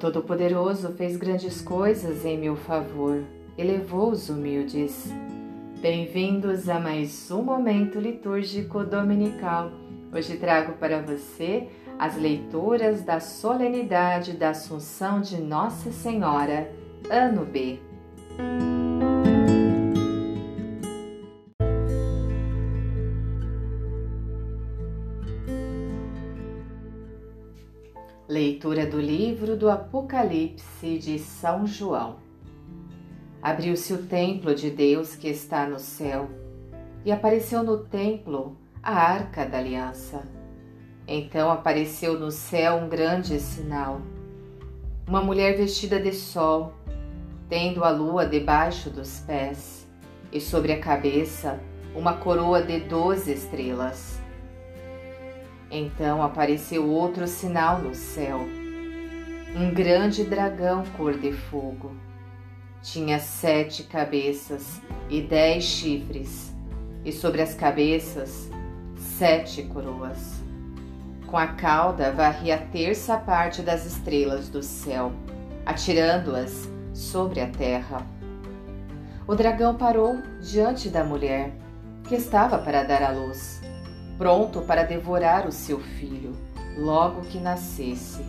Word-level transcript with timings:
Todo-Poderoso 0.00 0.94
fez 0.94 1.18
grandes 1.18 1.60
coisas 1.60 2.24
em 2.24 2.38
meu 2.38 2.56
favor, 2.56 3.22
elevou 3.58 4.10
os 4.10 4.30
humildes. 4.30 5.12
Bem-vindos 5.82 6.70
a 6.70 6.80
mais 6.80 7.30
um 7.30 7.42
momento 7.42 8.00
litúrgico 8.00 8.82
dominical. 8.82 9.70
Hoje 10.10 10.38
trago 10.38 10.72
para 10.78 11.02
você 11.02 11.68
as 11.98 12.16
leituras 12.16 13.02
da 13.02 13.20
solenidade 13.20 14.32
da 14.32 14.50
Assunção 14.50 15.20
de 15.20 15.38
Nossa 15.38 15.92
Senhora, 15.92 16.72
ano 17.10 17.44
B. 17.44 17.78
livro 29.30 29.56
do 29.56 29.70
Apocalipse 29.70 30.98
de 30.98 31.16
São 31.16 31.64
João. 31.64 32.16
Abriu-se 33.40 33.92
o 33.92 34.02
templo 34.02 34.52
de 34.52 34.70
Deus 34.70 35.14
que 35.14 35.28
está 35.28 35.68
no 35.68 35.78
céu, 35.78 36.28
e 37.04 37.12
apareceu 37.12 37.62
no 37.62 37.78
templo 37.78 38.56
a 38.82 38.92
arca 38.92 39.46
da 39.46 39.58
aliança. 39.58 40.24
Então 41.06 41.48
apareceu 41.48 42.18
no 42.18 42.32
céu 42.32 42.78
um 42.78 42.88
grande 42.88 43.38
sinal: 43.38 44.00
uma 45.06 45.22
mulher 45.22 45.56
vestida 45.56 46.00
de 46.00 46.12
sol, 46.12 46.72
tendo 47.48 47.84
a 47.84 47.90
lua 47.90 48.26
debaixo 48.26 48.90
dos 48.90 49.20
pés, 49.20 49.86
e 50.32 50.40
sobre 50.40 50.72
a 50.72 50.80
cabeça 50.80 51.60
uma 51.94 52.14
coroa 52.14 52.62
de 52.62 52.80
doze 52.80 53.32
estrelas. 53.32 54.18
Então 55.70 56.20
apareceu 56.20 56.90
outro 56.90 57.28
sinal 57.28 57.78
no 57.78 57.94
céu. 57.94 58.59
Um 59.54 59.72
grande 59.74 60.24
dragão 60.24 60.84
cor 60.96 61.18
de 61.18 61.32
fogo. 61.32 61.92
Tinha 62.82 63.18
sete 63.18 63.82
cabeças 63.82 64.80
e 65.08 65.20
dez 65.20 65.64
chifres, 65.64 66.52
e 67.04 67.12
sobre 67.12 67.42
as 67.42 67.54
cabeças 67.54 68.48
sete 68.96 69.62
coroas. 69.64 70.40
Com 71.26 71.36
a 71.36 71.48
cauda 71.48 72.12
varria 72.12 72.56
a 72.56 72.58
terça 72.58 73.16
parte 73.16 73.62
das 73.62 73.84
estrelas 73.84 74.48
do 74.48 74.62
céu, 74.62 75.12
atirando-as 75.66 76.68
sobre 76.94 77.40
a 77.40 77.48
terra. 77.48 78.06
O 79.26 79.34
dragão 79.34 79.76
parou 79.76 80.16
diante 80.40 80.88
da 80.88 81.04
mulher, 81.04 81.52
que 82.08 82.14
estava 82.14 82.58
para 82.58 82.82
dar 82.82 83.02
à 83.02 83.10
luz 83.10 83.60
pronto 84.20 84.60
para 84.60 84.82
devorar 84.82 85.48
o 85.48 85.50
seu 85.50 85.80
filho, 85.80 86.36
logo 86.76 87.22
que 87.22 87.38
nascesse. 87.38 88.22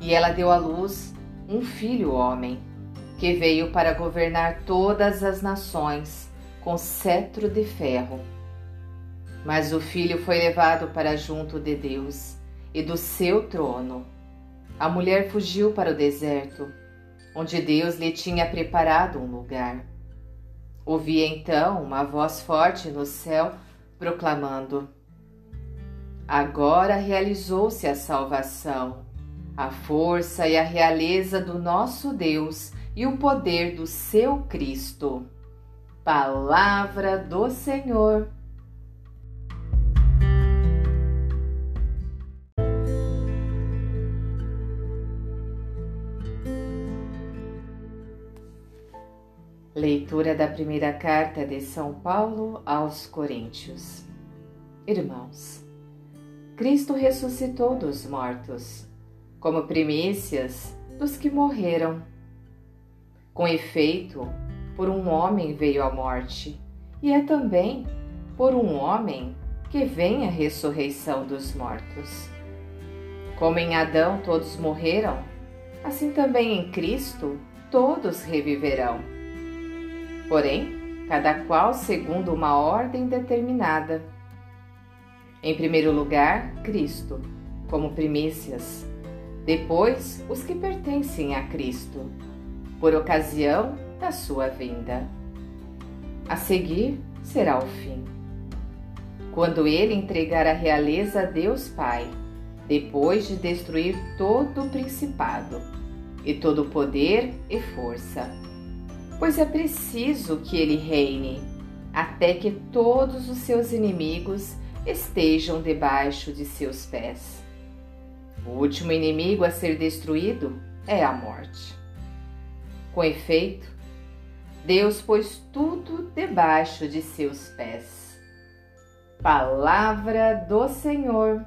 E 0.00 0.14
ela 0.14 0.30
deu 0.30 0.50
à 0.50 0.56
luz 0.56 1.14
um 1.48 1.62
filho 1.62 2.12
homem, 2.12 2.60
que 3.18 3.34
veio 3.34 3.70
para 3.72 3.94
governar 3.94 4.62
todas 4.64 5.24
as 5.24 5.42
nações 5.42 6.30
com 6.60 6.76
cetro 6.76 7.48
de 7.48 7.64
ferro. 7.64 8.20
Mas 9.44 9.72
o 9.72 9.80
filho 9.80 10.18
foi 10.18 10.38
levado 10.38 10.88
para 10.88 11.16
junto 11.16 11.58
de 11.58 11.74
Deus 11.74 12.36
e 12.74 12.82
do 12.82 12.96
seu 12.96 13.48
trono. 13.48 14.06
A 14.78 14.88
mulher 14.88 15.30
fugiu 15.30 15.72
para 15.72 15.90
o 15.90 15.96
deserto, 15.96 16.70
onde 17.34 17.60
Deus 17.60 17.96
lhe 17.96 18.12
tinha 18.12 18.46
preparado 18.46 19.18
um 19.18 19.26
lugar. 19.26 19.84
Ouvi 20.84 21.24
então 21.24 21.82
uma 21.82 22.04
voz 22.04 22.40
forte 22.40 22.88
no 22.88 23.04
céu 23.04 23.52
proclamando: 23.98 24.88
Agora 26.26 26.96
realizou-se 26.96 27.86
a 27.86 27.94
salvação, 27.94 29.04
a 29.58 29.72
força 29.72 30.46
e 30.46 30.56
a 30.56 30.62
realeza 30.62 31.40
do 31.40 31.58
nosso 31.58 32.12
Deus 32.12 32.72
e 32.94 33.04
o 33.04 33.16
poder 33.16 33.74
do 33.74 33.88
seu 33.88 34.42
Cristo. 34.44 35.26
Palavra 36.04 37.18
do 37.18 37.50
Senhor. 37.50 38.28
Leitura 49.74 50.36
da 50.36 50.46
primeira 50.46 50.92
carta 50.92 51.44
de 51.44 51.60
São 51.60 51.94
Paulo 51.94 52.62
aos 52.64 53.08
Coríntios. 53.08 54.04
Irmãos, 54.86 55.64
Cristo 56.56 56.94
ressuscitou 56.94 57.74
dos 57.74 58.06
mortos, 58.06 58.87
como 59.40 59.64
primícias 59.64 60.76
dos 60.98 61.16
que 61.16 61.30
morreram. 61.30 62.02
Com 63.32 63.46
efeito, 63.46 64.28
por 64.76 64.88
um 64.88 65.08
homem 65.08 65.54
veio 65.54 65.82
a 65.82 65.90
morte, 65.90 66.60
e 67.02 67.12
é 67.12 67.22
também 67.22 67.86
por 68.36 68.54
um 68.54 68.74
homem 68.74 69.36
que 69.70 69.84
vem 69.84 70.26
a 70.26 70.30
ressurreição 70.30 71.26
dos 71.26 71.54
mortos. 71.54 72.28
Como 73.38 73.58
em 73.58 73.74
Adão 73.76 74.20
todos 74.24 74.56
morreram, 74.56 75.22
assim 75.84 76.12
também 76.12 76.58
em 76.58 76.70
Cristo 76.70 77.38
todos 77.70 78.24
reviverão 78.24 79.18
porém, 80.28 81.06
cada 81.08 81.34
qual 81.44 81.72
segundo 81.72 82.32
uma 82.32 82.56
ordem 82.56 83.06
determinada. 83.06 84.02
Em 85.42 85.54
primeiro 85.54 85.90
lugar, 85.90 86.52
Cristo, 86.62 87.20
como 87.68 87.94
primícias, 87.94 88.86
depois 89.48 90.22
os 90.28 90.42
que 90.42 90.54
pertencem 90.54 91.34
a 91.34 91.42
Cristo, 91.44 92.10
por 92.78 92.94
ocasião 92.94 93.78
da 93.98 94.12
sua 94.12 94.48
vinda. 94.48 95.08
A 96.28 96.36
seguir 96.36 97.00
será 97.22 97.58
o 97.58 97.66
fim. 97.66 98.04
Quando 99.32 99.66
ele 99.66 99.94
entregar 99.94 100.46
a 100.46 100.52
realeza 100.52 101.22
a 101.22 101.24
Deus 101.24 101.66
Pai, 101.66 102.06
depois 102.66 103.26
de 103.26 103.36
destruir 103.36 103.96
todo 104.18 104.64
o 104.64 104.68
principado, 104.68 105.62
e 106.22 106.34
todo 106.34 106.64
o 106.64 106.68
poder 106.68 107.32
e 107.48 107.58
força 107.58 108.30
pois 109.18 109.36
é 109.36 109.44
preciso 109.44 110.36
que 110.36 110.56
ele 110.56 110.76
reine, 110.76 111.42
até 111.92 112.34
que 112.34 112.52
todos 112.72 113.28
os 113.28 113.38
seus 113.38 113.72
inimigos 113.72 114.54
estejam 114.86 115.60
debaixo 115.60 116.32
de 116.32 116.44
seus 116.44 116.86
pés. 116.86 117.47
O 118.48 118.60
último 118.60 118.90
inimigo 118.90 119.44
a 119.44 119.50
ser 119.50 119.76
destruído 119.76 120.58
é 120.86 121.04
a 121.04 121.12
morte. 121.12 121.76
Com 122.94 123.04
efeito, 123.04 123.68
Deus 124.64 125.02
pôs 125.02 125.36
tudo 125.52 126.10
debaixo 126.14 126.88
de 126.88 127.02
seus 127.02 127.48
pés. 127.48 128.18
Palavra 129.22 130.46
do 130.48 130.66
Senhor. 130.68 131.44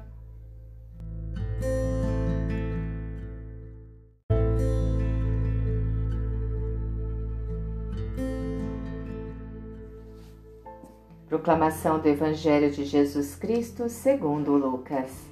Proclamação 11.26 11.98
do 11.98 12.08
Evangelho 12.08 12.70
de 12.70 12.84
Jesus 12.84 13.34
Cristo 13.34 13.88
segundo 13.88 14.52
Lucas. 14.52 15.31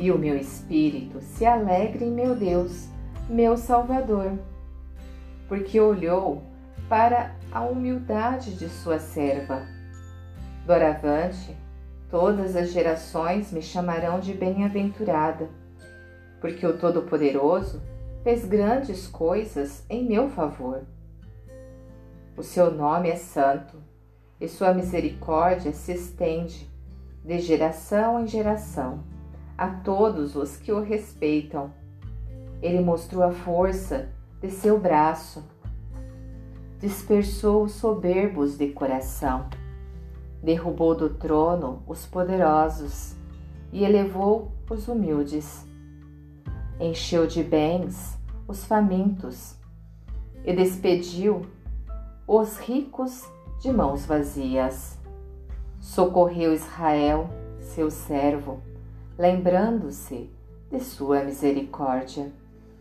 e 0.00 0.10
o 0.10 0.18
meu 0.18 0.34
espírito 0.34 1.20
se 1.20 1.44
alegra 1.44 2.02
em 2.02 2.10
meu 2.10 2.34
Deus, 2.34 2.88
meu 3.28 3.54
Salvador, 3.54 4.32
porque 5.46 5.78
olhou 5.78 6.42
para 6.88 7.36
a 7.52 7.60
humildade 7.60 8.56
de 8.56 8.66
sua 8.70 8.98
serva. 8.98 9.66
Doravante, 10.66 11.54
todas 12.10 12.56
as 12.56 12.72
gerações 12.72 13.52
me 13.52 13.60
chamarão 13.60 14.20
de 14.20 14.32
bem-aventurada, 14.32 15.50
porque 16.40 16.66
o 16.66 16.78
Todo-Poderoso 16.78 17.82
fez 18.24 18.46
grandes 18.46 19.06
coisas 19.06 19.84
em 19.90 20.06
meu 20.06 20.30
favor. 20.30 20.80
O 22.38 22.42
seu 22.42 22.70
nome 22.70 23.10
é 23.10 23.16
santo 23.16 23.76
e 24.40 24.48
sua 24.48 24.72
misericórdia 24.72 25.72
se 25.72 25.92
estende 25.92 26.66
de 27.22 27.38
geração 27.38 28.22
em 28.22 28.26
geração 28.26 29.19
a 29.60 29.68
todos 29.68 30.34
os 30.34 30.56
que 30.56 30.72
o 30.72 30.80
respeitam. 30.80 31.70
Ele 32.60 32.80
mostrou 32.80 33.22
a 33.22 33.30
força 33.30 34.08
de 34.40 34.50
seu 34.50 34.80
braço, 34.80 35.44
dispersou 36.78 37.64
os 37.64 37.72
soberbos 37.72 38.56
de 38.56 38.68
coração, 38.68 39.48
derrubou 40.42 40.94
do 40.94 41.10
trono 41.10 41.82
os 41.86 42.06
poderosos 42.06 43.14
e 43.70 43.84
elevou 43.84 44.50
os 44.68 44.88
humildes 44.88 45.68
encheu 46.80 47.26
de 47.26 47.42
bens 47.42 48.18
os 48.48 48.64
famintos 48.64 49.54
e 50.44 50.52
despediu 50.54 51.42
os 52.26 52.58
ricos 52.58 53.24
de 53.60 53.70
mãos 53.70 54.06
vazias. 54.06 54.98
Socorreu 55.78 56.54
Israel, 56.54 57.28
seu 57.60 57.90
servo, 57.90 58.62
lembrando-se 59.20 60.30
de 60.70 60.80
sua 60.80 61.22
misericórdia, 61.22 62.32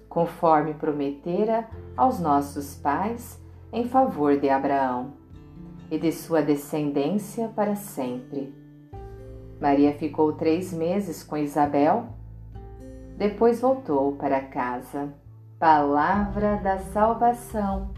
conforme 0.08 0.74
prometera 0.74 1.68
aos 1.98 2.20
nossos 2.20 2.76
pais 2.76 3.38
em 3.74 3.84
favor 3.84 4.40
de 4.40 4.50
Abraão 4.50 5.14
e 5.92 6.00
de 6.00 6.12
sua 6.14 6.42
descendência 6.42 7.50
para 7.50 7.76
sempre. 7.76 8.56
Maria 9.60 9.94
ficou 9.94 10.32
três 10.34 10.72
meses 10.72 11.22
com 11.22 11.36
Isabel 11.36 12.08
depois 13.20 13.60
voltou 13.60 14.14
para 14.14 14.40
casa. 14.40 15.14
Palavra 15.60 16.56
da 16.56 16.78
salvação. 16.78 17.90